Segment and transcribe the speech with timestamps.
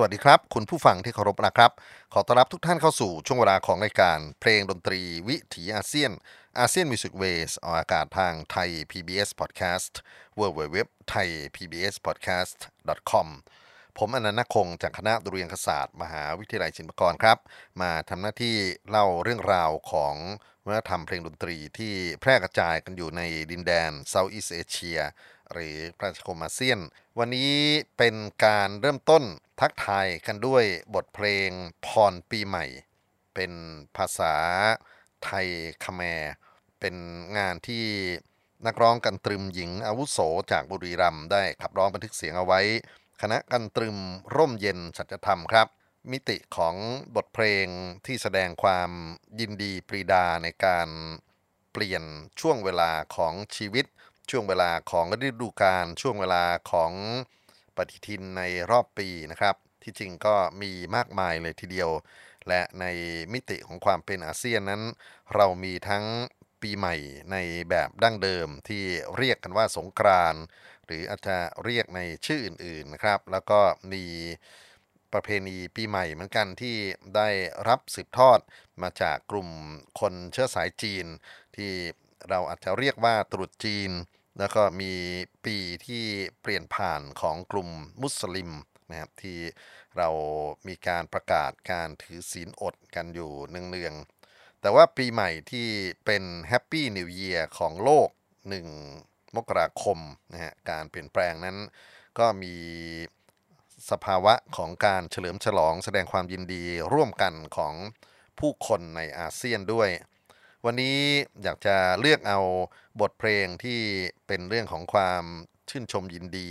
[0.00, 1.72] สวัสดีครับ คุณผู้ฟังที่เคารพนะครับ
[2.12, 6.12] ขอต้อนรับทุกท่านเข้าสู่ช่วงเวลาของรายการเพลงดนตรีวิถีอาเซียน
[6.58, 9.92] ASEAN Music Ways ออกอากาศทางไทย PBS Podcast
[10.38, 10.76] w w w
[11.12, 12.58] t h a i PBS Podcast
[13.10, 13.28] com
[13.98, 17.38] ผมอนันต์คงจากคณะดุริยางคศาสตร์ มหาวิทยาลัยศิลปากรครับ
[17.80, 18.56] มาทำหน้าที่
[18.90, 20.14] เล่าเรื่องราวของ
[20.64, 25.00] วัฒนธรรมเพลงดนตรีที่แพร่กระจายกันอยู่ในดินแดน Southeast Asia
[25.52, 26.78] หรือประชาคมอาเซียน
[27.18, 27.54] วันนี้
[27.96, 29.22] เป็นการเริ่มต้น
[29.60, 30.64] ทักทายกันด้วย
[30.94, 31.50] บทเพลง
[31.86, 32.64] พรปีใหม่
[33.34, 33.52] เป็น
[33.96, 34.34] ภาษา
[35.24, 35.46] ไทย
[35.84, 36.02] คแม
[36.80, 36.94] เป็น
[37.38, 37.84] งานที่
[38.66, 40.18] นักร้องกันตรึมหญิงอาวุโส
[40.52, 42.60] จากบุรีรัมย์ได้ขับร้องบันทึกเสียงเอาไว้
[43.20, 43.98] คณะกันตรึม
[44.36, 45.66] ร่มเย็นสัจธรรมครับ
[46.10, 46.74] มิติของ
[47.16, 47.66] บทเพลง
[48.06, 48.90] ที่แสดงความ
[49.40, 50.88] ยินดีปรีดาในการ
[51.72, 52.02] เปลี่ยน
[52.40, 53.86] ช่วงเวลาของชีวิต
[54.30, 56.92] ช่วงเวลาของฤดูกาลช่วงเวลาของ
[57.90, 61.90] ฏิทินในรอบปีนะครับ ที่จริงก็มีมากมายเลยทีเดียว
[62.48, 62.86] และใน
[63.32, 64.82] มิติของความเป็นอาเซียนนั้น
[65.34, 66.04] เรามีทั้ง
[66.62, 66.96] ปีใหม่
[67.32, 67.36] ใน
[67.70, 68.84] แบบดั้งเดิมที่
[69.16, 70.42] เรียกกันว่าสงกรานต์
[70.86, 73.60] หรืออาจจะเรียกในชื่ออื่นๆนะครับ แล้วก็
[73.92, 74.04] มี
[75.12, 76.76] ประเพณีปีใหม่เหมือนกันที่
[77.16, 77.28] ได้
[77.68, 78.38] รับสืบทอด
[78.82, 79.48] มาจากกลุ่ม
[80.00, 81.06] คนเชื้อสายจีน
[81.56, 81.70] ที่
[82.28, 83.90] เราอาจจะเรียกว่าตรุษจีน
[84.40, 84.92] แล้วก็มี
[85.46, 85.56] ปี
[85.86, 86.04] ที่
[86.40, 87.70] เปลี่ยนผ่านของกลุ่ม
[88.02, 88.50] มุสลิม
[88.90, 89.38] นะครับที่
[89.96, 90.08] เรา
[90.68, 95.68] มีการประกาศการถือศีลอดกันอยู่เนืองๆ แต่ว่าปีใหม่ที่
[96.04, 98.08] เป็นแฮปปี้นิว e ย r ของโลก
[98.72, 99.98] 1 มกราคม
[100.32, 101.56] นะฮะการเปลี่ยนแปลงนั้น
[102.18, 102.54] ก็มี
[103.90, 106.64] สภาวะของการเฉลิมฉลองแสดงความยินดี
[106.94, 107.74] ร่วมกันของ
[108.38, 109.88] ผู้คนในอาเซียนด้วย
[110.66, 110.98] วันนี้
[111.42, 112.40] อยากจะเลือกเอา
[113.00, 113.80] บทเพลงที่
[114.26, 115.24] เป็นเรื่องของความ
[115.70, 116.50] ชื่นชมยินดี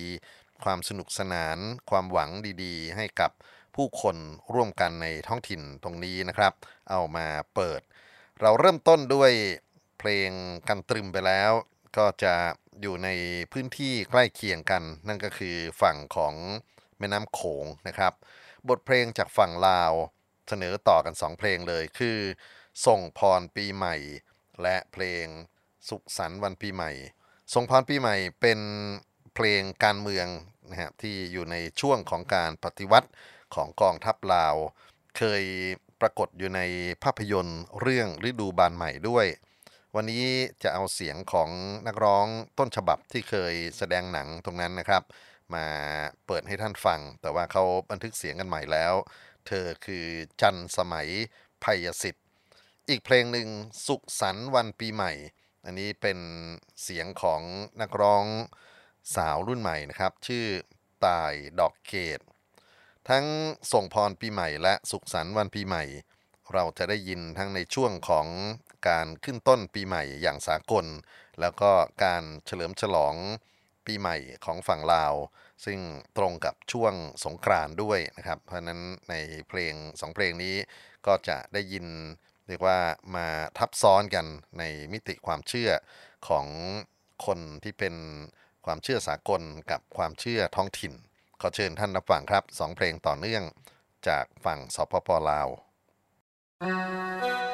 [0.64, 1.58] ความสนุกสนาน
[1.90, 2.30] ความหวัง
[2.64, 3.32] ดีๆ ให้กับ
[3.76, 4.16] ผู้คน
[4.54, 6.54] ร่วมกันในท้องถิ่นตรงนี้นะครับ
[6.90, 7.82] เอามาเปิด
[8.42, 9.32] เราเริ่มต้นด้วย
[10.00, 10.30] เพลง
[10.68, 11.52] กันตรึมไปแล้ว
[11.98, 12.34] ก็จะ
[12.82, 13.10] อยู่ใน
[13.52, 16.34] พื้นที่ใกล้เคียงกัน นั่นก็คือฝั่งของ
[17.00, 18.14] แม่น้ำโขงนะครับ
[18.70, 19.94] บทเพลงจากฝั่งลาว
[20.50, 22.18] เสนอต่อกัน2เพลงเลยคือ
[22.86, 23.96] ส่งพรปีใหม่
[24.62, 25.26] และเพลง
[25.90, 26.92] สุขสันต์วันปีใหม่
[27.54, 28.60] ส่งพรปีใหม่เป็น
[29.36, 30.28] เพลงการเมือง
[30.70, 33.10] นะฮะที่อยู่ในช่วงของการปฏิวัติ
[33.56, 34.56] ของกองทัพลาว
[35.18, 35.44] เคย
[36.02, 36.62] ปรากฏอยู่ใน
[37.04, 39.28] ภาพยนตร์เรื่องฤดูบานใหม่ด้วย
[39.96, 40.26] วันนี้
[40.64, 41.50] จะเอาเสียงของ
[41.88, 42.28] นักร้อง
[42.60, 45.04] ต้นฉบับที่เคยแสดงหนังตรงนั้นนะครับ
[45.54, 45.66] มา
[46.28, 48.94] เปิดให้ท่านฟัง แต่ว่าเขาบันทึกเสียงกันใหม่แล้ว
[49.48, 50.06] เธอคือ
[50.42, 51.08] จันสมัย
[51.64, 52.26] ภัยสิทธิ์
[52.90, 53.50] อีกเพลงหนึ่ง
[53.88, 55.12] สุขสันต์วันปีใหม่
[55.66, 56.20] อันนี้เป็น
[56.84, 57.42] เสียงของ
[57.82, 58.26] นักร้อง
[59.16, 60.46] สาวรุ่นใหม่นะครับ ชื่อ
[61.06, 62.20] ตายดอกเกต
[63.10, 63.26] ทั้ง
[63.72, 65.84] ส่งพรปีใหม่และสุขสันต์วันปีใหม่
[66.54, 68.28] เราจะได้ยินทั้งในช่วงของ
[68.90, 70.86] การขึ้นต้นปีใหม่อย่างสากล
[71.40, 71.72] แล้วก็
[72.04, 73.16] การเฉลิมฉลอง
[73.86, 75.14] ปีใหม่ของฝั่งลาว
[75.66, 75.80] ซึ่ง
[76.18, 76.94] ตรงกับช่วง
[77.24, 79.16] สงกรานด้วยนะครับ เพราะฉะนั้นใน
[79.50, 80.56] เพลงสองเพลงนี้
[81.08, 81.86] ก็จะได้ยิน
[82.50, 82.80] เรียกว่า
[83.16, 84.26] มาทับซ้อนกัน
[84.60, 84.64] ใน
[84.94, 85.72] มิติความเชื่อ
[86.28, 86.46] ของ
[87.26, 87.96] คนที่เป็น
[88.66, 89.42] ความเชื่อสากล
[89.72, 90.94] กับความเชื่อท้องถิ่น
[91.42, 93.44] ขอเชิญท่านรับฟังครับสองเพลงต่อเนื่อง
[94.08, 95.48] จากฝั่งสปปลาว
[97.46, 97.49] เ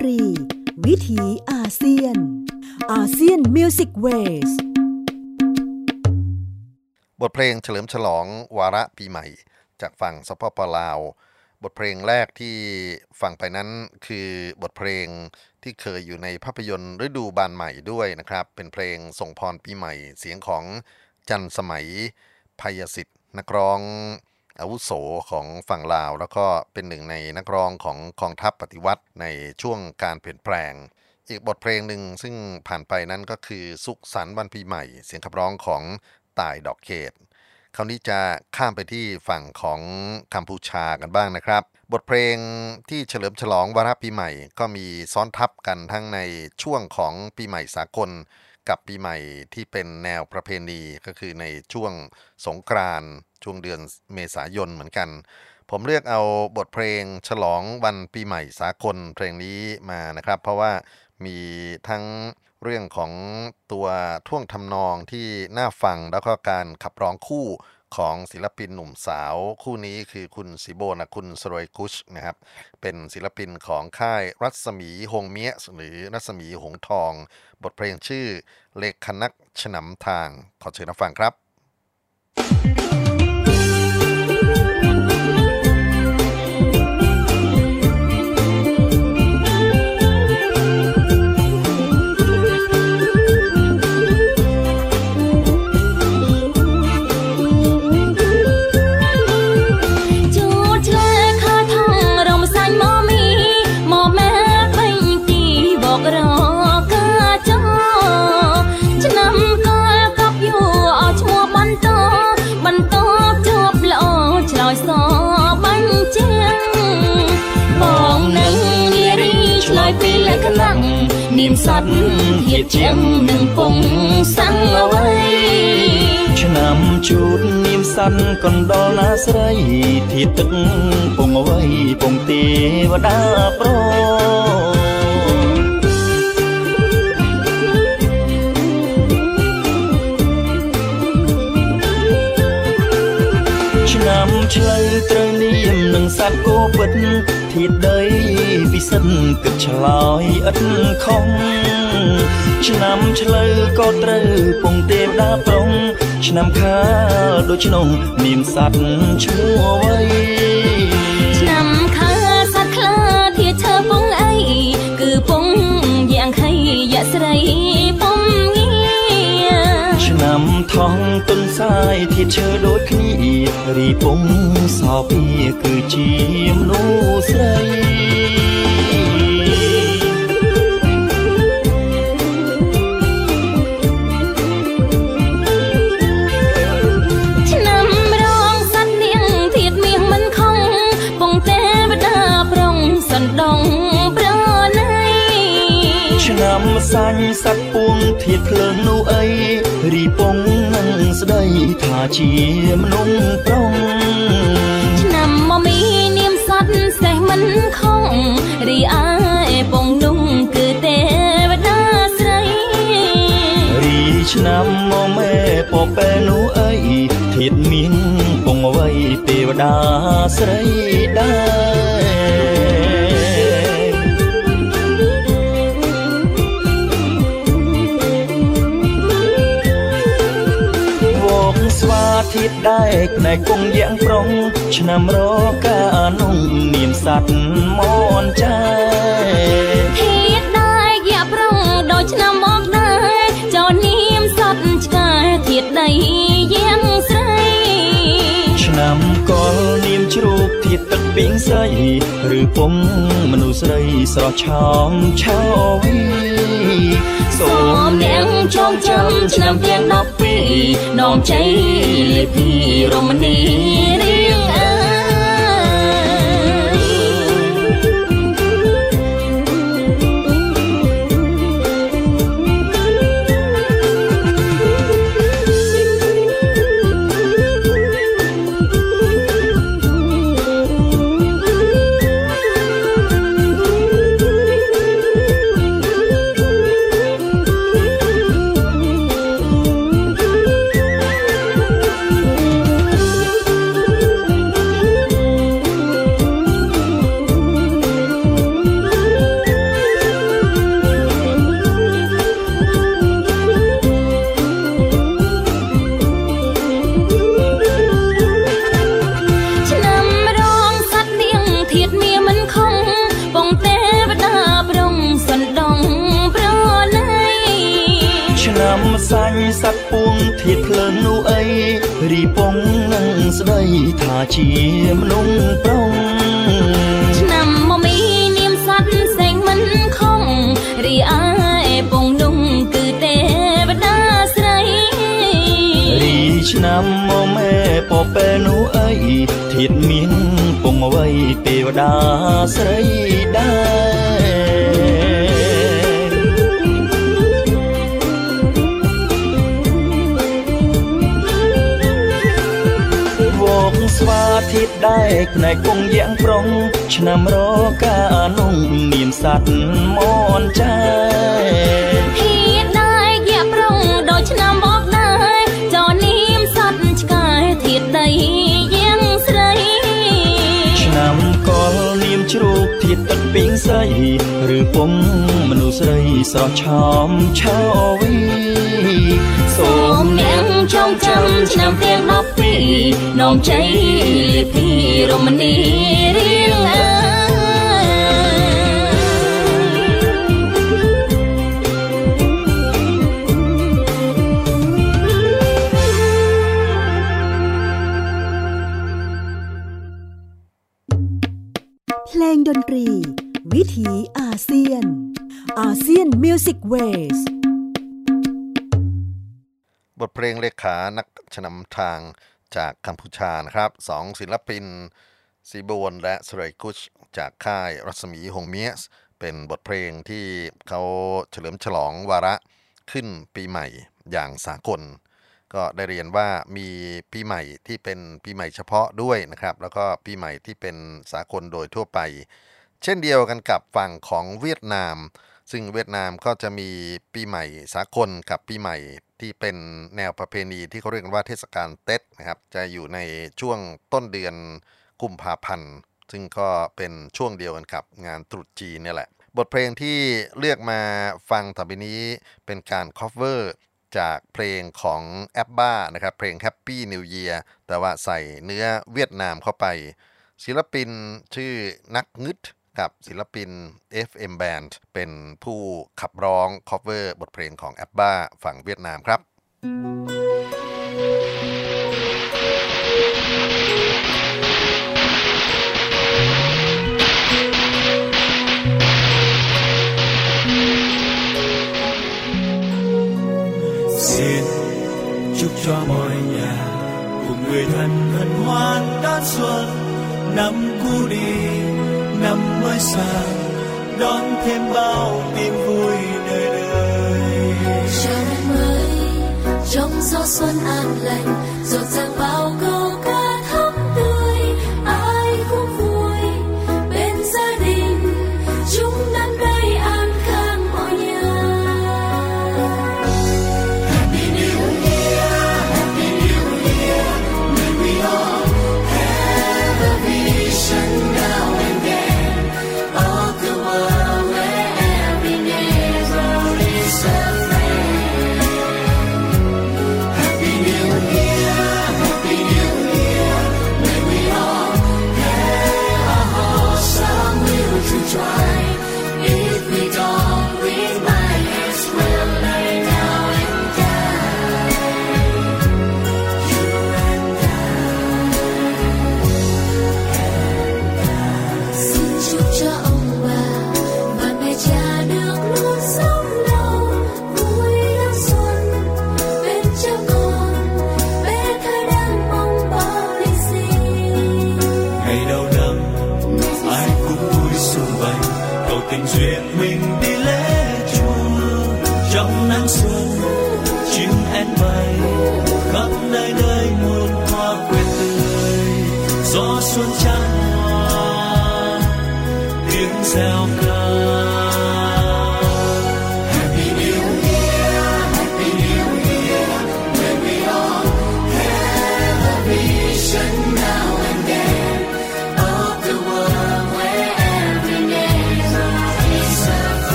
[0.00, 0.18] ตรี
[0.86, 1.20] วิถี
[1.50, 2.16] อาเซียน
[2.92, 4.50] ASEAN Music Ways
[7.20, 8.26] บทเพลงเฉลิมฉลอง
[8.58, 9.26] วาระปีใหม่
[9.80, 10.98] จากฝั่งสปป.ลาว
[11.62, 12.56] บทเพลงแรกที่
[13.20, 13.68] ฟังไปนั้น
[14.06, 14.28] คือ
[14.62, 15.06] บทเพลง
[15.62, 20.64] ที่เคยอยู่ในภาพยนตร์ฤดูบานใหม่ด้วยนะครับ เป็นเพลงส่งพรปีใหม่เสียงของ
[21.28, 21.86] จันสมัย
[22.60, 23.80] พยสิทธิ์นักร้อง
[24.60, 24.90] อาวุโส
[25.30, 29.26] ของฝั่งลาว แล้วก็เป็นหนึ่งในนักร้องของกองทัพปฏิวัติใน
[29.62, 30.72] ช่วงการเปลี่ยนแปลง
[31.28, 32.34] อีกบทเพลงหนึ่งซึ่ง
[32.68, 35.82] ผ่านไปนั้นก็คือสุขสันต์วันปีใหม่ เสียงขับร้องของ
[36.40, 37.12] ตายดอกเขต
[37.76, 38.18] คราวนี้จะ
[38.56, 39.80] ข้ามไปที่ฝั่งของ
[40.34, 42.36] กัมพูชากันบ้างนะครับ บทเพลง
[42.88, 46.18] ที่เฉลิมฉลองวาระปีใหม่ ก็มีซ้อนทับกันทั้งใน
[46.62, 48.10] ช่วงของปีใหม่สากล
[48.68, 49.16] กับปีใหม่
[49.54, 51.92] ที่เป็นแนวประเพณีก็คือในช่วง
[52.46, 53.10] สงกรานต์
[53.44, 53.80] ช่วงเดือน
[54.14, 55.08] เมษายนเหมือนกัน
[55.70, 56.20] ผมเลือกเอา
[56.56, 59.58] บทเพลงฉลองวันปีใหม่สากลเพลงนี้
[59.90, 60.72] มานะครับ เพราะว่า
[61.24, 61.38] มี
[61.88, 62.04] ทั้ง
[62.62, 63.12] เรื่องของ
[63.72, 63.86] ตัว
[64.28, 65.26] ท่วงทำนองที่
[65.58, 67.46] น่าฟังแล้วก็การขับร้องคู่
[67.96, 72.36] ของศิลปินหนุ่มสาวคู่นี้คือคุณสิโบนะคุณสรอยคุชนะครับ
[72.80, 77.12] เป็นศิลปินของค่ายรัศมีหงเมียหรือรัศมีหงทอง
[77.62, 78.26] บทเพลงชื่อ
[78.78, 80.28] เลขคนักฉนำทาง
[80.62, 83.03] ขอเชิญรับฟังครับ
[121.44, 121.90] នាមសត្វ
[122.48, 122.96] ហៀបជាង
[123.28, 123.74] នឹងពង
[124.36, 125.06] សាំងអ្វី
[126.40, 129.50] ឆ្នាំជូតនាមសត្វកណ្ដលណាស្រី
[130.10, 130.50] ធាទឹក
[131.16, 131.60] ពងអ្វី
[132.00, 132.42] ពងទេ
[132.90, 133.18] វតា
[133.58, 133.70] ប្រ
[143.90, 146.92] ឆ្នាំឆ្លូវត្រូវនាមនឹងសត្វគោពិត
[147.53, 147.99] ធាតដី
[148.71, 150.59] ពិសិដ្ឋគិតឆ្លើយឥត
[151.03, 151.25] ខំ
[152.65, 154.27] ឆ្នាំឆ្លូវក៏ត្រូវ
[154.63, 155.69] ពងទេវតាប្រុង
[156.25, 156.79] ឆ្នាំខា
[157.29, 157.87] លដូចក្នុង
[158.23, 158.83] នាមសัตว์
[159.23, 159.99] ឈ្មោះអ្វី
[161.37, 162.95] ឆ្នាំខាលសัตว์ខ្លា
[163.37, 164.33] ធាឈើពងអី
[164.99, 165.45] គឺពង
[166.13, 166.49] យ៉ាងខៃ
[166.93, 167.35] យៈស្រី
[171.64, 173.34] សាយធាឈើដូចគ្នា
[173.76, 174.20] រីពង
[174.78, 175.20] សោពី
[175.62, 176.08] គឺជា
[176.58, 177.94] មនុស្សស្រី
[196.92, 199.24] សាញ់សត្វពួងធៀបភ្លើងនោះអី
[199.92, 200.63] រីពងនឹង
[201.20, 201.42] ស្ដី
[201.82, 202.30] ថាជា
[202.82, 203.74] មនុស្សប្រុង
[205.00, 205.78] ឆ្នាំមកមី
[206.16, 207.42] នាមសត្វសេះមិន
[207.78, 208.12] ខំ
[208.68, 209.06] រីអើ
[209.72, 210.18] ពងនោះ
[210.54, 210.98] គឺទេ
[211.50, 211.78] វតា
[212.18, 212.40] ស្រី
[213.82, 213.98] រី
[214.32, 215.32] ឆ្នាំមកមេ
[215.70, 216.72] ពពេនោះអី
[217.34, 217.94] ធៀបមាន
[218.44, 218.90] ពងអ្វី
[219.28, 219.74] ទេវតា
[220.36, 220.60] ស្រី
[221.18, 221.32] ដែ
[221.92, 221.93] រ
[232.67, 234.27] ដែកណែគង់យ៉ាងប្រុង
[234.75, 235.17] ឆ្នាំរ
[235.65, 235.81] កា
[236.19, 236.37] នុង
[236.73, 237.35] នាមសัตว์
[237.77, 237.79] ម
[238.23, 238.59] នចា
[239.97, 241.57] ធាតដែកយ៉ាងប្រុង
[241.91, 242.91] ដូចឆ្នាំមកដែ
[243.23, 245.09] រចោនាមសัตว์ឆ្កែ
[245.47, 245.89] ធាតដី
[246.53, 247.47] យ៉ាងស្រី
[248.63, 248.97] ឆ្នាំ
[249.29, 251.67] កលនាមជ្រូកធាតទឹកពីងស្រី
[252.39, 252.73] ឬពុំ
[253.31, 253.81] មនុស្សស្រី
[254.13, 255.39] ស្រស់ឆោមឆោ
[255.81, 255.95] វី
[257.38, 257.54] សូ
[257.88, 259.82] មអ្នកចងចាំឆ្នាំទាំង
[260.42, 261.50] 12នាំជ័យ
[262.16, 262.46] លេពី
[262.92, 263.36] រមនី
[264.00, 264.13] រៀងអើឆ្នាំ
[324.00, 324.46] ថាជា
[325.00, 325.92] មនុស្សប្រុង
[327.18, 327.96] ឆ្នាំមកមី
[328.36, 328.84] នាមសັດ
[329.18, 329.60] សេងមិន
[329.96, 330.22] ខំ
[330.84, 331.24] រីអើ
[331.90, 332.36] ពងនោះ
[332.74, 333.16] គឺទេ
[333.68, 333.96] វតា
[334.34, 334.58] ស្រី
[336.02, 336.16] រី
[336.50, 337.54] ឆ្នាំមកម៉ែ
[337.90, 338.90] ពពេលនោះអី
[339.52, 340.12] ធៀបមាន
[340.62, 341.08] ពងអ្វី
[341.46, 341.92] ទេវតា
[342.54, 342.80] ស្រី
[343.36, 343.52] ដែ
[344.42, 344.43] រ
[354.85, 356.45] ដែរផ្នែកគង់យ៉ាងប្រុង
[356.95, 357.35] ឆ្នាំរ
[357.83, 357.99] កា
[358.37, 358.55] នុង
[358.91, 359.53] មានសัตว์
[359.95, 359.99] ម
[360.39, 360.75] នចា
[362.17, 363.77] ធៀបដែរយាប្រុង
[364.09, 367.27] ដូចឆ្នាំមកដែរចនាមសัตว์ឆ្កែ
[367.63, 368.07] ធៀបដី
[368.75, 369.51] យ៉ាងស្រី
[370.81, 373.85] ឆ្នាំកលនាមជ្រូកធៀបទឹកពីងស្រី
[374.57, 374.91] ឬពុំ
[375.49, 375.99] មនុស្សស្រី
[376.31, 377.57] ស្រស់ឆោមឆោ
[377.99, 378.13] វី
[379.55, 379.71] សូ
[380.03, 382.00] មនាង ចងចាំឆ្នាំទៀង
[382.60, 383.66] 12នោមជ័យ
[384.34, 384.66] លាភី
[385.10, 385.54] រមនី
[386.16, 386.82] រៀងអើ
[387.22, 412.00] เนักชนำทาง
[412.56, 414.64] จากกัมพูชานะครับสองศิลปิน
[415.48, 416.78] ซีบวนและสไรกุช
[417.18, 418.80] จากค่ายรัศมีหงเมียส
[419.18, 420.24] เป็นบทเพลงที่
[420.68, 420.82] เขา
[421.30, 422.34] เฉลิมฉลองวาระ
[422.90, 423.66] ขึ้นปีใหม่
[424.12, 424.80] อย่างสากล
[425.54, 426.68] ก็ได้เรียนว่ามี
[427.12, 430.76] ปีใหม่ที่เป็นปีใหม่เฉพาะด้วยนะครับ แล้วก็ปีใหม่ที่เป็น
[431.12, 431.98] สากลโดยทั่วไป
[432.82, 434.96] เช่นเดียวกันกับฝั่งของเวียดนาม
[435.50, 436.70] ซึ่งเวียดนามก็จะมี
[437.14, 437.44] ปีใหม่
[437.74, 438.76] สากลกับปีใหม่
[439.20, 439.56] ที่เป็น
[439.96, 442.98] แนวประเพณีที่เขาเรียกกันว่าเทศกาลเต็ดนะครับ จะอยู่ใน
[443.40, 443.58] ช่วง
[443.92, 444.34] ต้นเดือน
[445.02, 445.74] กุมภาพันธ์
[446.12, 449.98] ซึ่งก็เป็นช่วงเดียวกันกับงานตรุษจีนนี่แหละ บทเพลงที่
[450.38, 450.80] เลือกมา
[451.30, 452.00] ฟังต่อไปนี้
[452.46, 453.52] เป็นการ cover
[453.98, 455.02] จากเพลงของ
[455.34, 457.34] ABBA นะครับ เพลง Happy New Year
[457.66, 459.66] แต่ว่าใส่เนื้อเวียดนามเข้าไป
[460.44, 460.88] ศิลปิน
[461.34, 461.52] ชื่อ
[461.96, 462.38] นักงึด
[462.78, 463.50] กับศิลปิน
[464.08, 465.10] FM Band เป็น
[465.44, 465.60] ผู้
[466.00, 469.20] ขับร้อง cover บทเพลงของ ABBA ฝั่งเวียดนามครับ
[484.08, 484.44] xin
[485.38, 486.52] chúc cho mọi nhà
[487.28, 489.66] cùng người thân hân hoan đón xuân
[490.36, 491.43] năm cũ đi
[492.64, 493.34] mới sang,
[493.98, 495.96] đón thêm bao tin vui
[496.26, 497.54] đời đời
[498.02, 498.88] chào năm mới,
[499.70, 502.83] trong gió xuân an lành, rộn ràng bao câu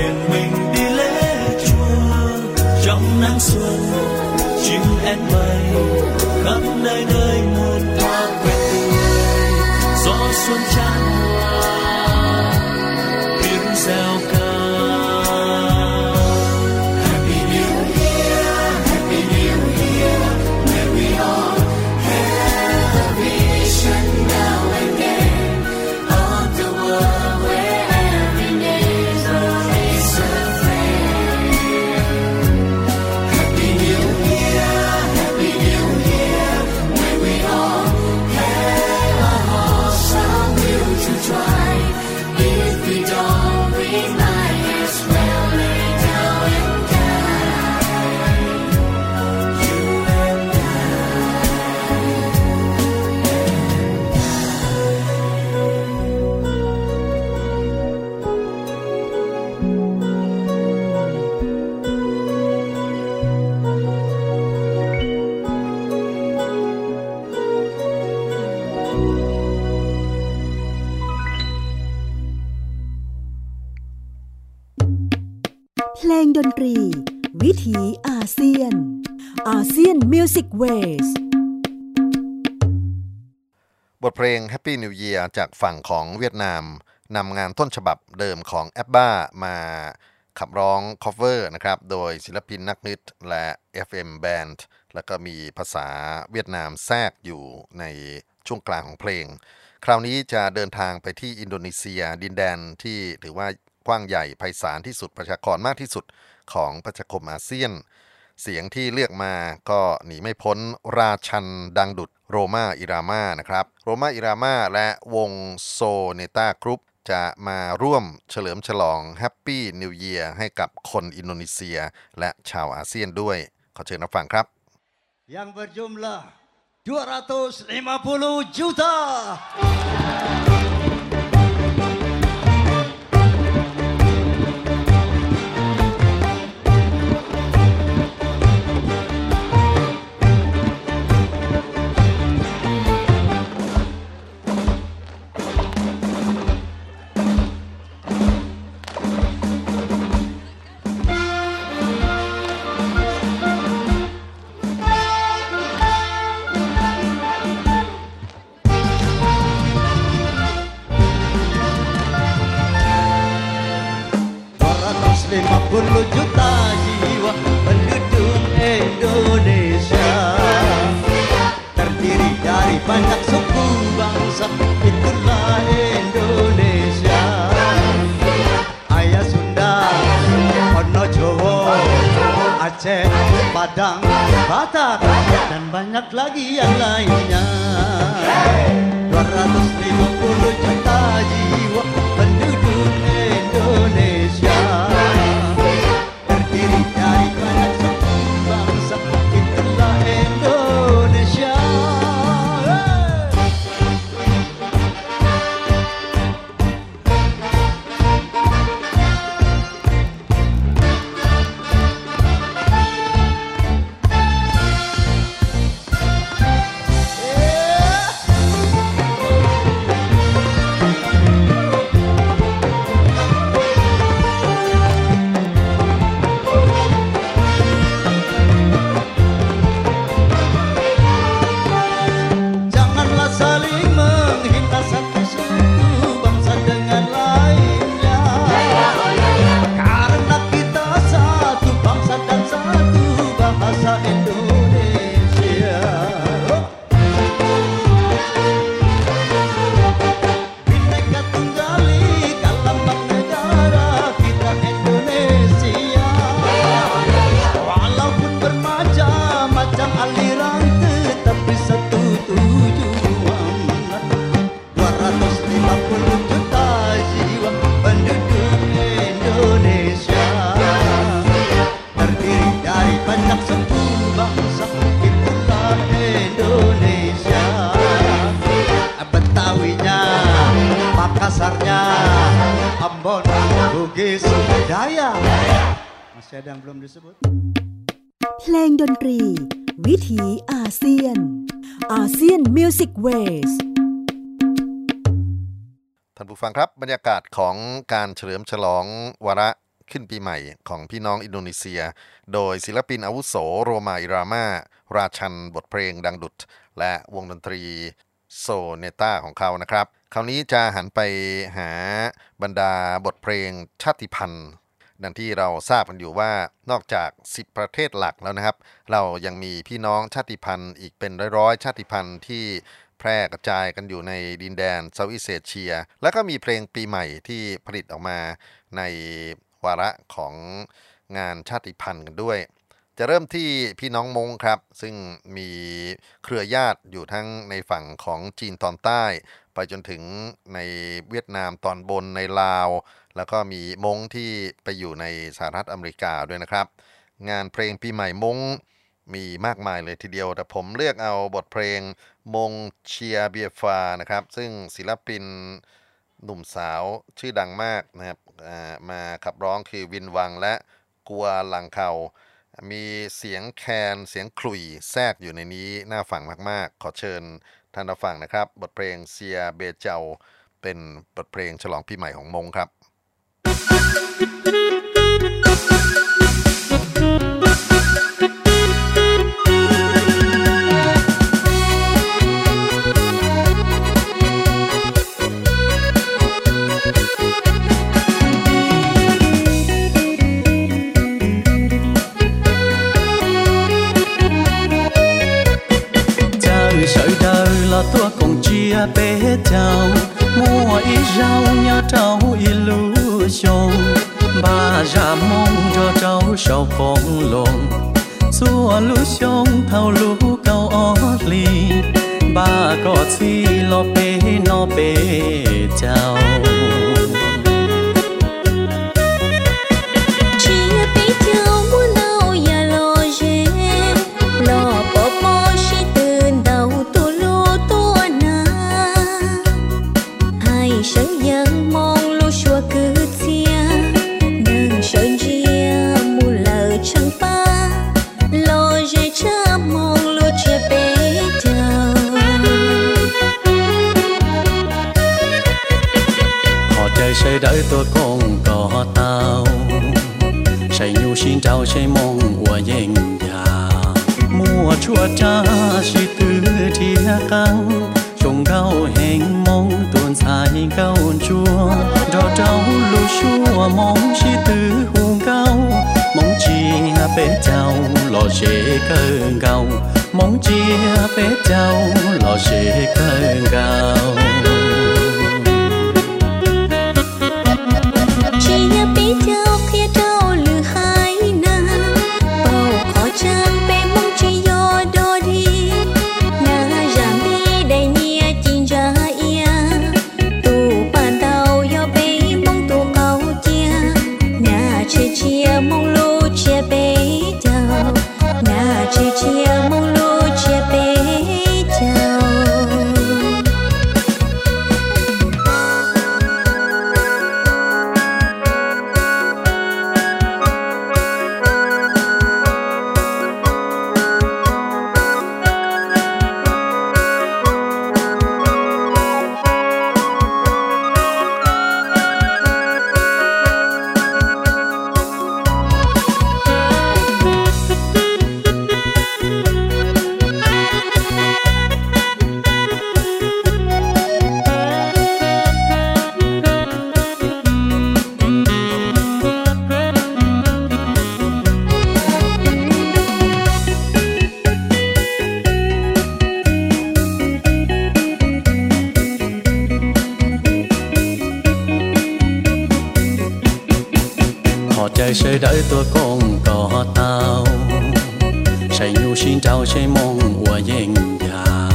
[0.00, 0.29] in
[85.00, 86.62] Happy New Year จากฝั่งของเวียดนาม
[87.16, 89.10] นำงานต้นฉบับเดิมของแอปบ้า
[89.44, 89.56] มา
[90.38, 93.46] ขับร้อง cover นะครับ โดยศิลปินนักนิตและ
[93.86, 94.58] FM Band
[94.94, 95.88] แล้วก็มีภาษา
[96.30, 97.42] เวียดนามแทรกอยู่
[97.80, 97.84] ใน
[98.46, 99.26] ช่วงกลางของเพลง
[99.84, 103.48] คราวนี้จะเดินทางไปที่อินโดนีเซียดินแดนที่ถือว่า
[103.86, 106.04] กว้างใหญ่ไพศาลที่สุดประชากรมากที่สุด
[106.54, 107.72] ของประชาคมอาเซียน
[108.42, 109.34] เสียงที่เลือกมา
[109.70, 110.58] ก็หนีไม่พ้น
[110.98, 111.46] ราชัน
[111.78, 115.32] ดังดุด โรมาอิรามานะครับโรมาอิรามาและวง
[115.70, 115.80] โซ
[116.14, 121.78] เนต้ากรุ๊ปจะมาร่วมเฉลิมฉลองแฮปปี้นิว e ย r ให้กับคนอินโดนีเซีย
[122.18, 123.36] และชาวอาเซียนด้วย
[123.76, 124.46] ขอเชิญรับฟังครับ
[125.36, 126.20] yang berjumlah
[126.82, 128.94] 250 juta.
[165.70, 167.30] Puluh juta jiwa
[167.62, 170.10] penduduk Indonesia.
[171.78, 174.50] Terdiri dari banyak suku bangsa
[174.82, 177.22] Itulah Indonesia.
[178.90, 179.86] Ayah Sunda,
[180.82, 181.78] Ono Jowo,
[182.58, 183.06] Aceh,
[183.54, 184.02] Padang,
[184.50, 184.98] Batak
[185.46, 187.46] Dan banyak lagi yang lainnya.
[189.14, 192.09] 250 juta jiwa
[298.20, 298.84] เฉลิมฉลอง
[299.26, 299.50] วาระ
[299.90, 301.82] ขึ้นปีใหม่ของพี่น้องอินโดนีเซีย
[302.32, 304.44] โดยศิลปินอาวุโสโรมาอิรามา
[304.96, 306.34] ราชันบทเพลงดังดุด
[306.78, 307.62] และวงดนตรี
[308.38, 308.46] โซ
[308.78, 311.00] เนต้าของเขานะครับ คราวนี้จะหันไป
[311.56, 311.70] หา
[312.42, 312.72] บรรดา
[313.06, 313.50] บทเพลง
[313.82, 314.48] ชาติพันธุ์
[315.02, 316.30] ดังที่เราทราบกันอยู่ว่า
[316.70, 318.56] นอกจาก 10 ประเทศหลักแล้วนะครับ
[318.92, 322.44] เรายังมีพี่น้องชาติพันธุ์อีกเป็นร้อยๆชาติพันธุ์ที่
[323.00, 328.18] แพร่กระจายกันอยู่ในดินแดนเซาท์อีสเอเชีย แล้วก็มีเพลงปีใหม่ที่ผลิตออกมา
[328.76, 328.82] ใน
[329.64, 330.34] วาระของ
[331.16, 332.38] งานชาติพันธุ์กันด้วย
[332.98, 333.48] จะเริ่มที่
[333.80, 334.94] พี่น้องมงครับ ซึ่ง
[335.36, 335.48] มี
[336.24, 339.04] เครือญาติอยู่ทั้งในฝั่งของจีนตอนใต้
[339.54, 340.02] ไปจนถึง
[340.54, 340.58] ใน
[341.10, 342.68] เวียดนามตอนบนในลาว
[343.16, 344.30] แล้วก็มีมงที่
[344.64, 345.04] ไปอยู่ใน
[345.36, 346.66] สหรัฐอเมริกาด้วยนะครับ
[347.30, 348.38] งานเพลงปีใหม่มง
[349.14, 351.80] มีมากมายเลยทีเดียว แต่ผมเลือกเอาบทเพลง
[352.34, 352.52] มง
[352.88, 355.24] เชียเบียฟานะครับ ซึ่งศิลปิน
[356.24, 356.82] หนุ่มสาว
[357.18, 358.18] ชื่อดังมากนะครับ
[358.90, 360.54] มาขับร้องคือวินวังและ
[361.08, 361.90] กัวหลังเขา
[362.70, 362.84] มี
[363.16, 367.22] เสียงแคนเสียงขลุ่ยแทรกอยู่ในนี้น่าฟังมากๆ ขอเชิญ
[367.74, 369.98] ท่านรับฟังนะครับ บทเพลงเซียเบเจา
[370.62, 370.78] เป็น
[371.16, 372.68] บทเพลงฉลองปีใหม่ของมงครับ
[397.92, 399.88] tua cùng chia bé chào
[400.36, 403.72] mua ý rau nhớ trâu illusion
[404.42, 407.90] Bà ra mong cho trâu sau phong lồn
[408.32, 410.94] Xua lũ xông thao lũ câu ó
[411.26, 411.46] ly.
[412.34, 414.94] Bà có chi lo bé nó bé
[415.80, 416.18] chào
[555.40, 557.44] đợi tôi con có tao.
[558.70, 561.68] Sẽ yêu xin trao sẽ mong của dành nhà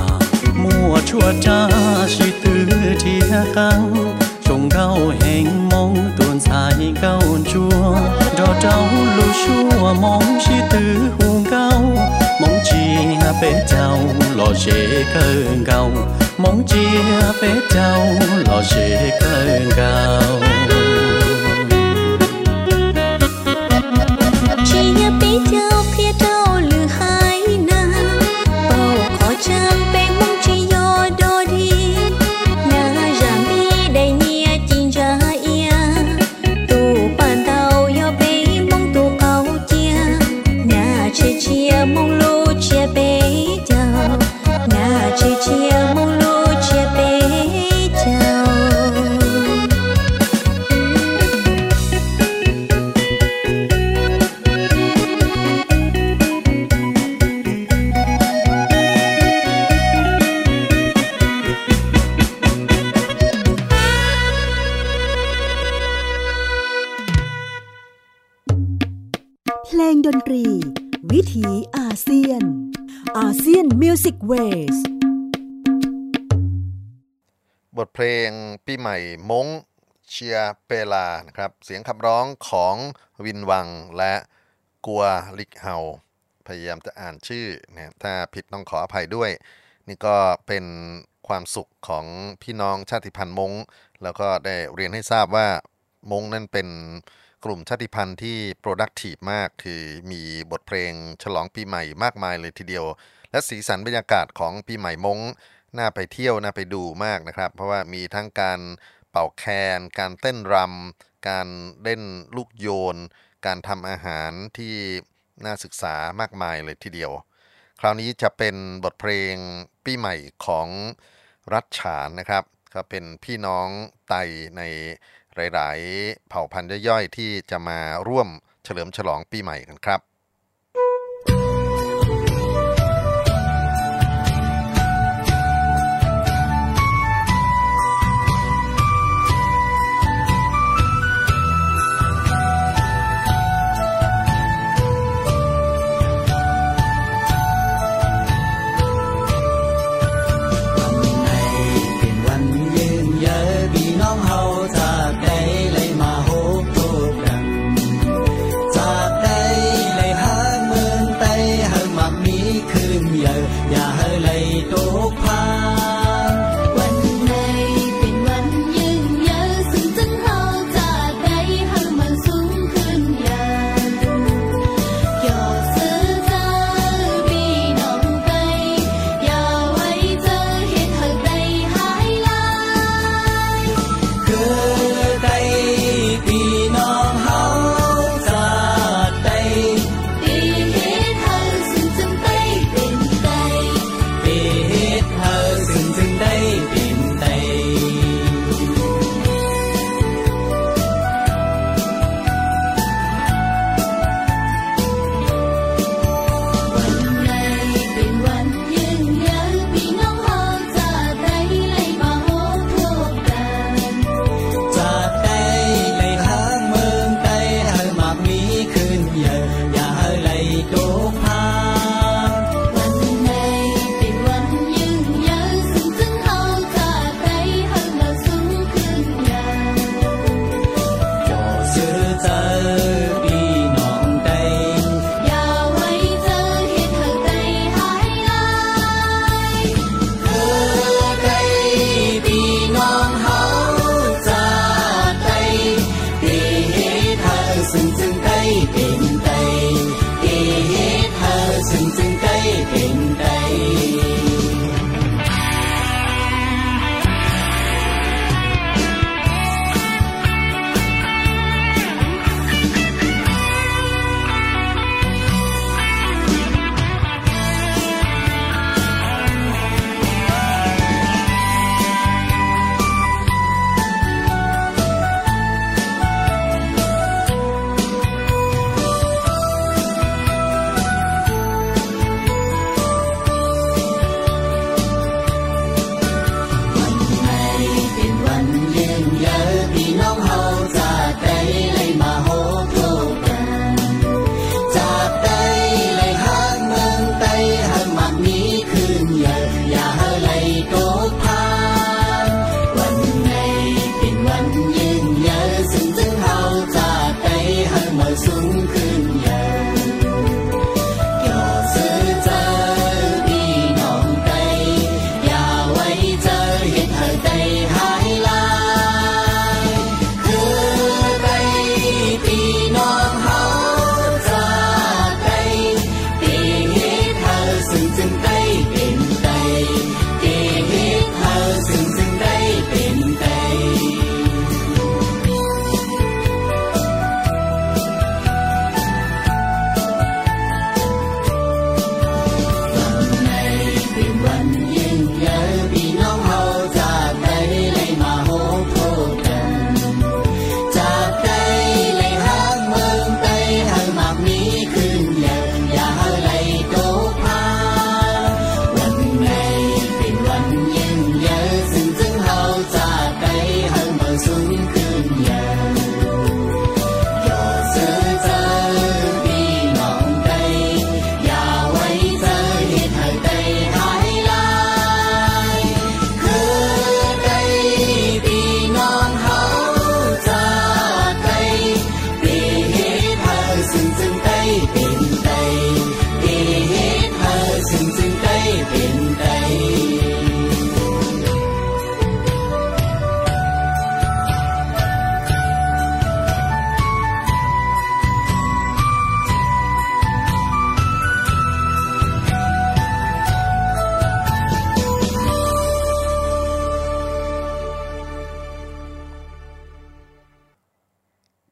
[0.55, 1.69] Mùa chua cha,
[2.07, 2.55] suy tư
[3.03, 7.21] chia khăng Trông gao hẹn mong tuôn dài cao
[7.53, 7.95] chua.
[8.37, 8.87] Đò trao
[9.17, 10.79] lưu chua mong suy tư
[11.19, 11.81] hùng cao.
[12.41, 12.77] Mong chi
[13.41, 13.99] bé trao,
[14.35, 15.91] lò dễ cơn cao
[16.37, 16.85] Mong chi
[17.41, 18.05] bé trao,
[18.47, 20.21] lò dễ cơn cao
[80.65, 82.75] เปลานะครับ เสียงขับร้องของ
[83.25, 83.67] วินวัง
[83.97, 84.13] และ
[84.85, 85.03] กัว
[85.39, 85.75] ลิกเฮา
[86.47, 89.31] พยายามจะอ่านชื่อนะถ้าผิดต้องขออภัยด้วย
[89.87, 90.15] นี่ก็
[90.47, 90.65] เป็น
[91.27, 92.05] ความสุขของ
[92.41, 93.53] พี่น้องชาติพันธุ์มง
[94.03, 95.47] แล้วก็ได้เรียนให้ทราบว่า
[96.11, 96.67] มงนั่นเป็น
[97.45, 99.81] กลุ่มชาติพันธุ์ที่ productive มาก คือ
[100.11, 100.21] มี
[100.51, 100.91] บทเพลง
[101.23, 102.85] ฉลองปีใหม่มากมายเลยทีเดียว
[103.31, 105.19] และสีสันบรรยากาศของปีใหม่มง
[105.77, 108.59] น่าไปเที่ยวน่าไปดูมากนะครับ เพราะว่ามีทั้งการ
[109.17, 109.45] เป่าแค
[109.77, 111.47] น การเต้นรำ การ
[111.83, 112.01] เล่น
[112.35, 112.97] ลูกโยน
[113.45, 114.75] การทำอาหารที่
[115.45, 117.11] น่าศึกษามากมายเลยทีเดียว
[117.79, 119.35] คราวนี้จะเป็นบทเพลง
[119.85, 120.67] ปีใหม่ของ
[121.53, 122.43] รัฐฉานนะครับ
[122.73, 123.67] ก็เป็นพี่น้อง
[124.09, 124.15] ไต
[124.57, 124.61] ใน
[125.53, 128.27] หลาย ๆ เผ่าพันธุ์ย่อยๆที่จะมาร่วม
[128.63, 130.01] เฉลิมฉลองปีใหม่กันครับ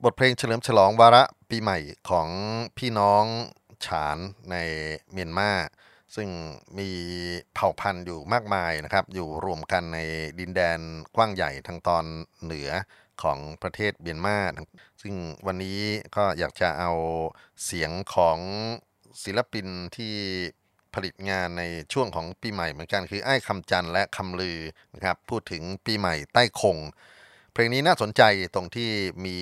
[0.04, 1.78] บทเพลงเฉลิมฉลองวาระปีใหม่
[2.10, 2.30] ของ
[2.78, 3.26] พี่น้อง
[3.86, 4.18] ฉาน
[4.51, 4.56] ใน
[5.12, 5.51] เมียนมา
[6.16, 6.30] ซึ่ง
[6.80, 6.89] มี
[7.54, 9.99] เผ่าพันธุ์อยู่มากมายนะครับ อยู่รวมกันใน
[10.39, 10.80] ดินแดน
[11.16, 12.06] กว้างใหญ่ทางตอน
[12.43, 12.70] เหนือ
[13.24, 14.38] ของประเทศเมียนมา
[15.01, 15.14] ซึ่ง
[15.47, 15.80] วันนี้
[16.16, 16.91] ก็อยากจะเอา
[17.66, 18.39] เสียงของ
[19.24, 20.14] ศิลปินที่
[20.93, 24.60] ผลิตงานในช่วงของปีใหม่เหมือนกันคือไอ้คำจันและคำลือ
[24.95, 26.78] นะครับ พูดถึงปีใหม่ใต้คง
[27.54, 28.24] เพลงนี้น่าสนใจ
[28.56, 28.91] ตรงที่
[29.26, 29.39] มี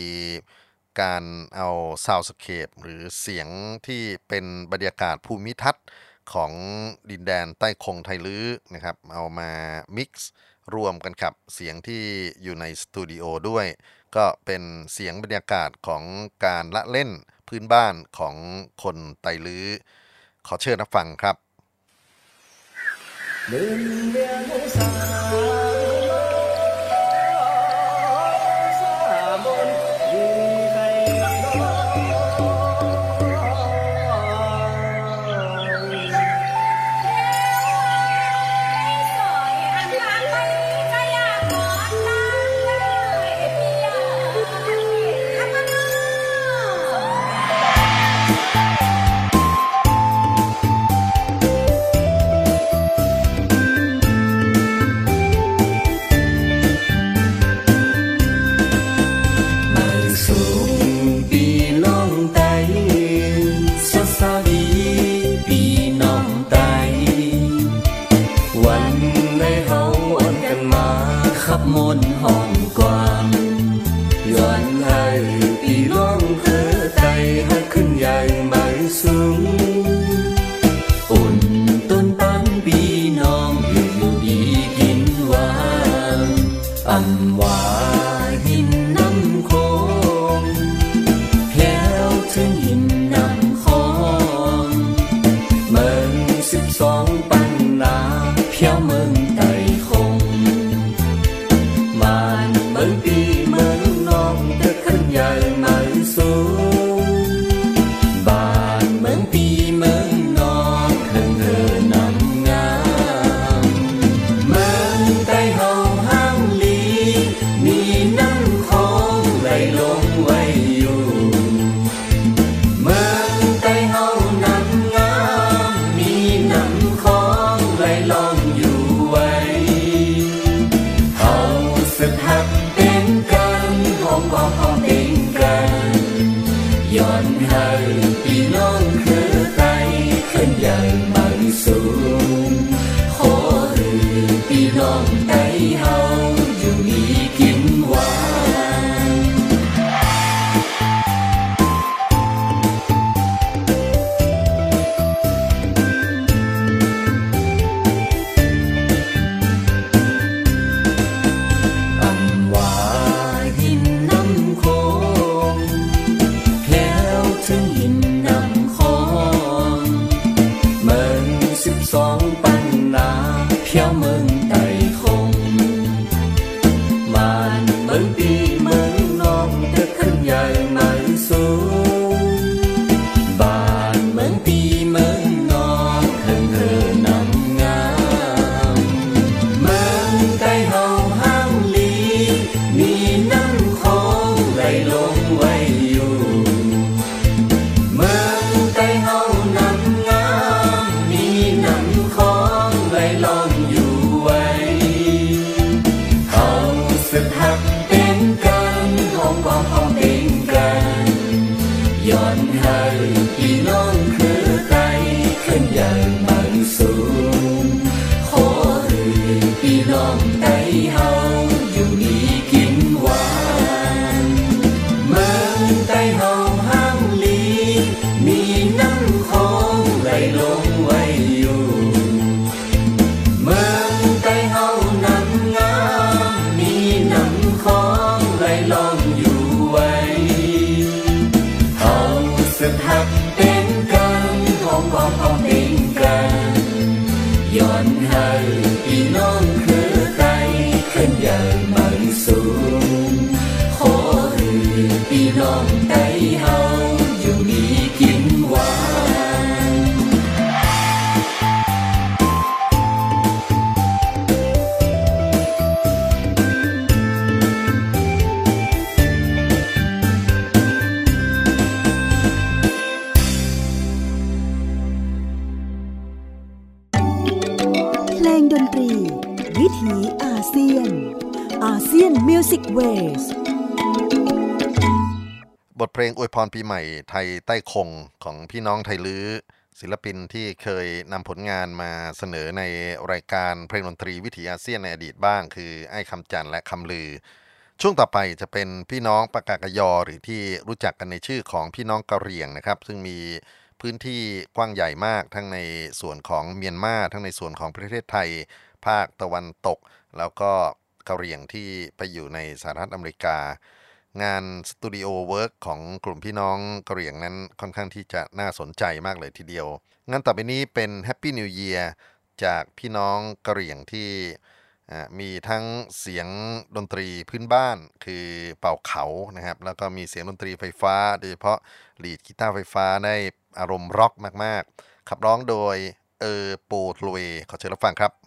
[1.01, 1.23] การ
[1.55, 1.69] เอา
[2.05, 3.47] soundscape หรือเสียง
[3.87, 5.85] ที่เป็นบรรยากาศภูมิทัศน์
[6.33, 6.51] ของ
[7.11, 9.51] ดินแดนใต้คงไตลื้อนะครับ เอามา
[9.97, 10.31] mix
[10.75, 12.03] รวมกันกับเสียงที่
[12.43, 13.65] อยู่ในสตูดิโอด้วย
[14.15, 16.03] ก็เป็นเสียงบรรยากาศของ
[16.45, 17.09] การละเล่น
[17.47, 18.35] พื้นบ้านของ
[18.83, 19.65] คนไตลื้อ
[20.47, 21.35] ขอเชิญรับฟังครับ
[23.51, 25.60] สุ
[286.71, 287.89] หม่ไทยใต้คง
[288.23, 289.25] ของพี่น้องไทยลื้อ
[289.79, 292.63] ศิลปินที่เคยนำผลงานมาเสนอใน
[293.11, 297.09] รายการเพลงดนตรีวิถีอาเซียนในอดีตบ้าง คือไอ้คำจันทร์และคำลือ
[297.81, 303.17] ช่วงต่อไปจะเป็นพี่น้องปากากยอหรือที่รู้จักกันในชื่อของพี่น้องกะเหรี่ยงนะครับ ซึ่งมี
[303.81, 304.21] พื้นที่
[304.55, 305.59] กว้างใหญ่มากทั้งใน
[306.01, 308.29] ส่วนของเมียนมาทั้งในส่วนของประเทศไทย
[308.85, 309.79] ภาคตะวันตก
[310.17, 310.51] แล้วก็
[311.07, 311.67] กะเหรี่ยงที่
[311.97, 313.37] ไปอยู่ในสหรัฐอเมริกา
[314.23, 316.57] งาน studio work ของกลุ่มพี่น้อง
[316.87, 319.67] กะเหรี่ยงนั้นค่อนข้างที่จะน่าสนใจมากเลยทีเดียว
[320.09, 321.83] งานต่อไปนี้เป็น Happy New Year
[322.43, 324.09] จากพี่น้องกะเหรี่ยงที่
[325.19, 325.63] มีทั้ง
[325.99, 326.27] เสียง
[326.75, 328.25] ดนตรีพื้นบ้านคือ
[328.59, 329.05] เป่าเขา
[329.35, 331.59] นะครับ แล้วก็มีเสียงดนตรีไฟฟ้า โดยเฉพาะ
[332.03, 333.15] lead กีตาร์ไฟฟ้าได้
[333.59, 335.77] อารมณ์ร็อกมากๆ ขับร้องโดย
[336.21, 337.17] เออโปโทเว
[337.49, 338.20] ขอเชิญรับฟังครับ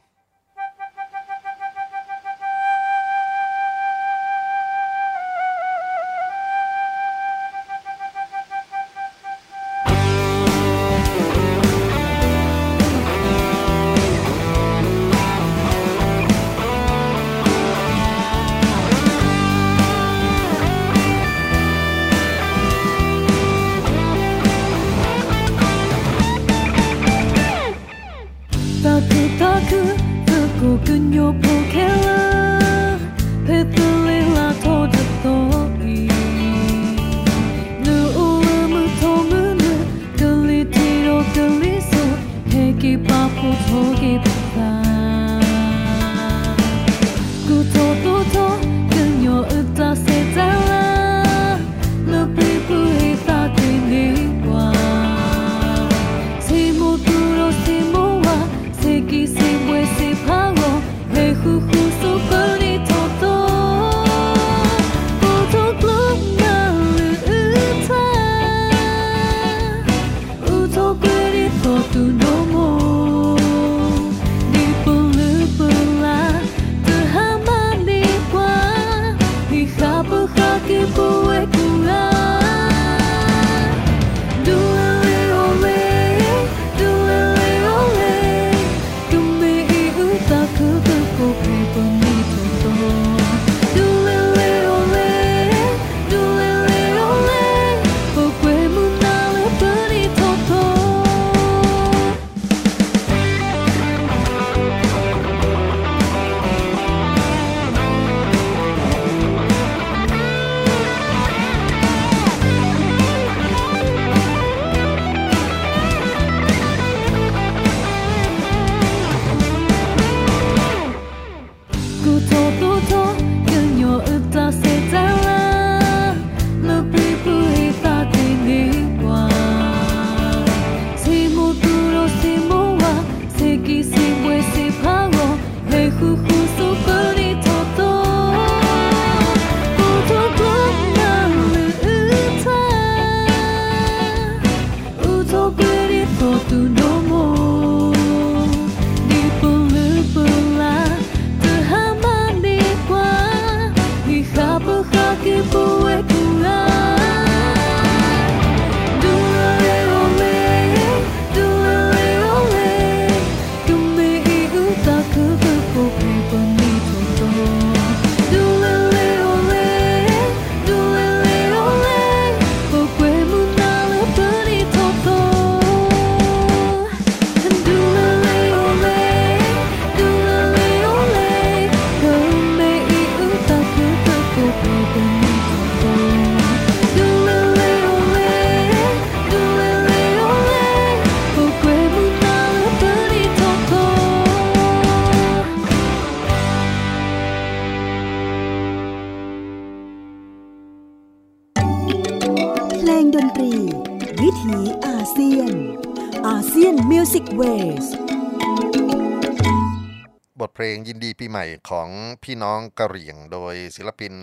[211.70, 211.88] ของ
[212.24, 214.14] พี่น้องกะเหรี่ยงโดยศิลปิน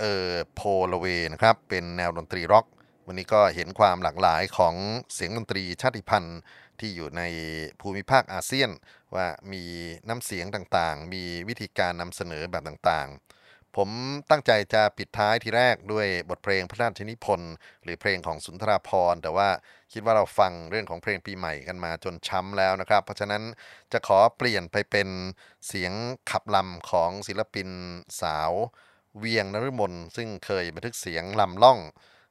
[0.00, 0.60] เออโพ
[0.92, 2.66] ลเวนะครับ เป็นแนวดนตรีร็อก
[3.06, 4.74] วันนี้ก็เห็นความหลากหลายของ
[5.14, 6.40] เสียงดนตรีชาติพันธุ์
[6.80, 7.22] ที่อยู่ใน
[7.80, 8.70] ภูมิภาคอาเซียน
[9.14, 9.62] ว่ามี
[10.08, 13.88] น้ำเสียงต่างๆ มีวิธีการนำเสนอแบบต่างๆ ผม
[14.30, 17.52] ตั้งใจจะปิดท้ายทีแรกด้วยบทเพลงพระราชนิพนธ์
[17.82, 19.48] หรือเพลงของสุนทราภรณ์แต่ว่า
[19.92, 23.42] คิดว่าเราฟังเรื่องของเพลงปีใหม่กันมาจนช้ำแล้วนะครับ เพราะฉะนั้น
[23.92, 25.08] จะขอเปลี่ยนไปเป็น
[25.68, 25.92] เสียง
[26.30, 27.68] ขับลำของศิลปิน
[28.20, 28.52] สาว
[29.18, 31.78] เวียงนฤมลซึ่งเคยบันทึกเสียงลำล่อง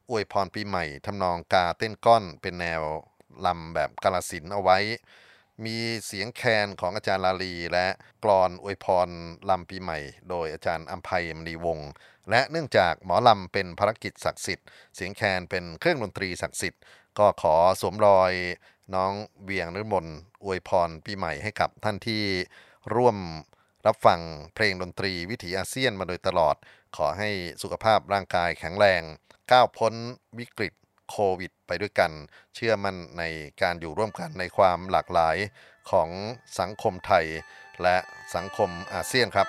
[0.09, 2.81] อวยพรปีใหม่ทำนองกาเต้นก้อนเป็นแนว
[3.45, 4.77] ลำแบบกาลสินเอาไว้
[5.65, 7.87] มีเสียงแคนของอาจารย์ลาลี และ
[8.23, 9.09] กรอนอวยพร
[9.49, 9.99] ลำปีใหม่
[10.29, 11.89] โดยอาจารย์อัมภัยมณีวงศ์
[12.29, 16.81] และเนื่องจากหมอลำเป็นภารกิจศักดิ์สิทธิ์ เสียงแคนเป็นเครื่องดนตรีศักดิ์สิทธิ์
[17.19, 18.33] ก็ขอสวมรอย
[18.95, 20.05] น้องเวียงนฤมล
[20.43, 22.23] อวยพรปีใหม่ให้กับท่านที่
[22.95, 23.17] ร่วม
[23.87, 24.19] รับฟัง
[24.55, 26.55] เพลงดนตรีวิถีอาเซียนมาโดยตลอด
[26.97, 27.29] ขอให้
[27.61, 29.01] สุขภาพร่างกายแข็งแรง
[29.51, 29.93] ก้าวพ้น
[30.39, 30.73] วิกฤต
[31.09, 32.11] โควิดไปด้วยกัน
[32.55, 33.23] เชื่อมั่นใน
[33.61, 35.37] การอยู่ร่วมกันในความหลากหลาย
[35.91, 36.09] ของ
[36.59, 37.25] สังคมไทย
[37.83, 37.97] และ
[38.35, 39.47] สังคมอาเซียนครับ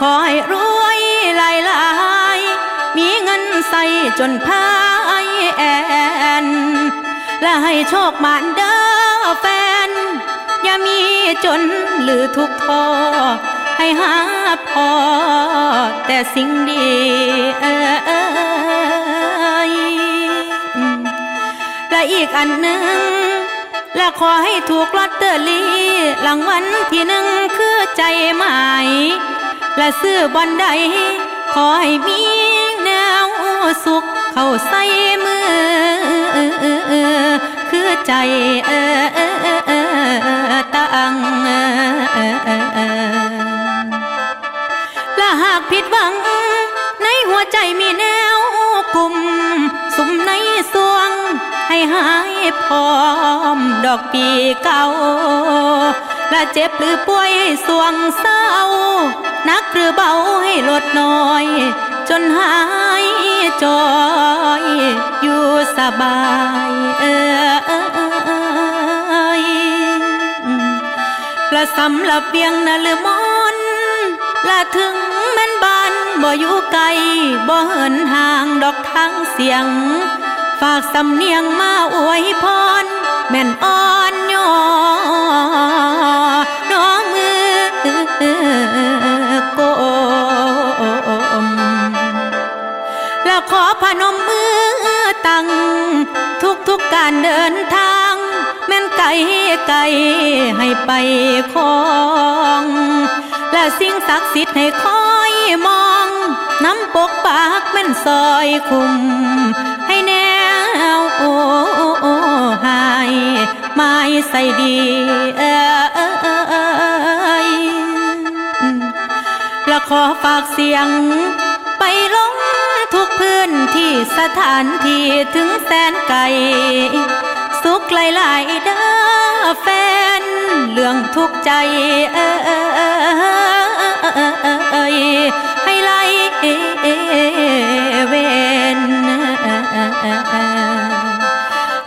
[0.00, 1.00] ขอให้รวย
[1.36, 1.86] หลายหลา
[2.36, 2.38] ย
[2.96, 3.84] มีเงินใส่
[4.18, 4.66] จนพา
[5.24, 5.62] ยแอ
[6.44, 6.46] น
[7.42, 8.78] และให้โชคมานเด้อ
[9.40, 9.46] แฟ
[9.88, 9.90] น
[10.62, 10.98] อย่ามี
[11.44, 11.62] จน
[12.02, 12.84] หรือทุกข์ท้อ
[13.78, 14.14] ให้หา
[14.70, 14.90] พอ
[16.06, 16.88] แต่สิ่งดี
[17.60, 17.66] เอ
[19.70, 19.72] ย
[21.90, 22.84] และอีกอันหนึ่ง
[23.96, 25.78] และขอให้ถูกลอตเตอรี่
[26.26, 27.26] รางวัลที่หนึ่ง
[27.56, 28.02] คือใจ
[28.38, 28.88] หมาย
[29.78, 30.66] และซื้อบอนใด
[31.54, 32.20] ขอให้มี
[32.84, 32.90] แน
[33.24, 33.26] ว
[33.84, 34.82] สุข เข้าใส่
[35.24, 35.48] มือ
[37.70, 38.12] คือใจ
[40.74, 41.14] ตั้ง
[45.16, 46.12] และหากผิดหวัง
[47.02, 48.04] ในหัวใจมีแน
[48.36, 48.38] ว
[48.94, 49.14] กลุ่ม
[49.96, 50.30] สุมใน
[50.72, 51.10] สวง
[51.68, 52.90] ให้หายพร้อ
[53.56, 54.26] ม ดอกปี
[54.64, 54.84] เก่า
[56.30, 58.44] และเจ็บหรือป่วยให้สวงเศร้า
[59.48, 61.44] นักหรือเบาให้ลดน้อย
[62.08, 62.54] จนหา
[63.04, 63.06] ย
[63.62, 63.82] จอ
[64.60, 64.64] ย
[65.22, 65.44] อยู่
[65.76, 66.20] สบา
[66.70, 67.68] ยเออ
[71.54, 73.20] ละสำหรับเวียงนลมอ
[73.54, 73.56] น
[74.48, 74.96] ละถึง
[75.32, 75.92] แม่นบ้าน
[76.22, 76.84] บ่อยู่ไกล
[77.48, 79.66] บ่เหินห่างดอกทางเสียง
[80.60, 82.44] ฝากสำเนียงมาอวยพ
[82.82, 82.84] ร
[83.28, 84.34] แม่นอ่อนโย
[86.70, 87.28] น้องมื
[88.86, 88.87] อ
[94.00, 95.48] นมมือตั้ง
[96.42, 98.14] ทุกทุกการเดินทาง
[98.66, 99.08] แม่นไกล
[99.66, 99.78] ไกล
[100.58, 100.90] ให้ไป
[101.52, 101.78] คอ
[102.62, 102.64] ง
[103.52, 105.32] และสิ่งศักดิ์สิทธิ์ให้คอย
[105.66, 106.08] มอง
[106.64, 108.92] น้ำปกปากแม่นซอยคุม
[109.86, 110.12] ให้แน
[110.98, 111.32] วโอ้
[112.64, 113.12] หาย
[113.74, 113.94] ไม้
[114.28, 114.78] ใส่ดี
[115.38, 115.56] เอ้
[117.48, 117.50] ย
[119.68, 120.88] และขอฝากเสียง
[121.78, 121.84] ไป
[122.14, 122.27] ลง
[123.48, 126.18] นที่สถานที่ถึงแสนไกล
[127.62, 128.86] สุขหลายๆเด้อ
[129.62, 129.66] แฟ
[130.20, 130.22] น
[130.72, 131.50] เรื่องทุกใจ
[132.14, 132.38] เออ
[134.70, 136.02] เให้ไล่
[138.08, 138.14] เว
[138.78, 138.80] น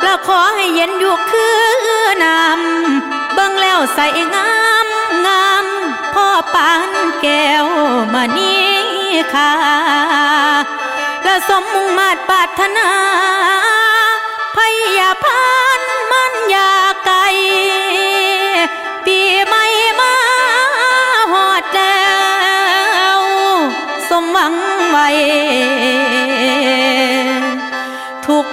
[0.01, 1.61] แล้วขอให้เย็นอยู่คือ
[2.23, 4.51] นำเบิ่งแล้วใส่งา
[4.85, 4.87] ม
[5.25, 5.65] งาม
[6.13, 6.91] พ่อปาน
[7.21, 7.65] แก้ว
[8.13, 8.71] มานี้
[9.33, 9.53] ค่ะ
[11.23, 12.89] และสมมุ่งมาตรปาถนา
[14.55, 14.57] พ
[14.97, 15.49] ยาพา
[15.79, 16.71] นมันอยา
[17.05, 17.17] ไกล
[19.05, 19.65] ปีใหม่
[19.99, 20.13] มา
[21.33, 22.09] หอดแล้
[23.17, 23.19] ว
[24.09, 24.53] สมหวัง
[24.89, 25.07] ไว้
[28.25, 28.47] ทุก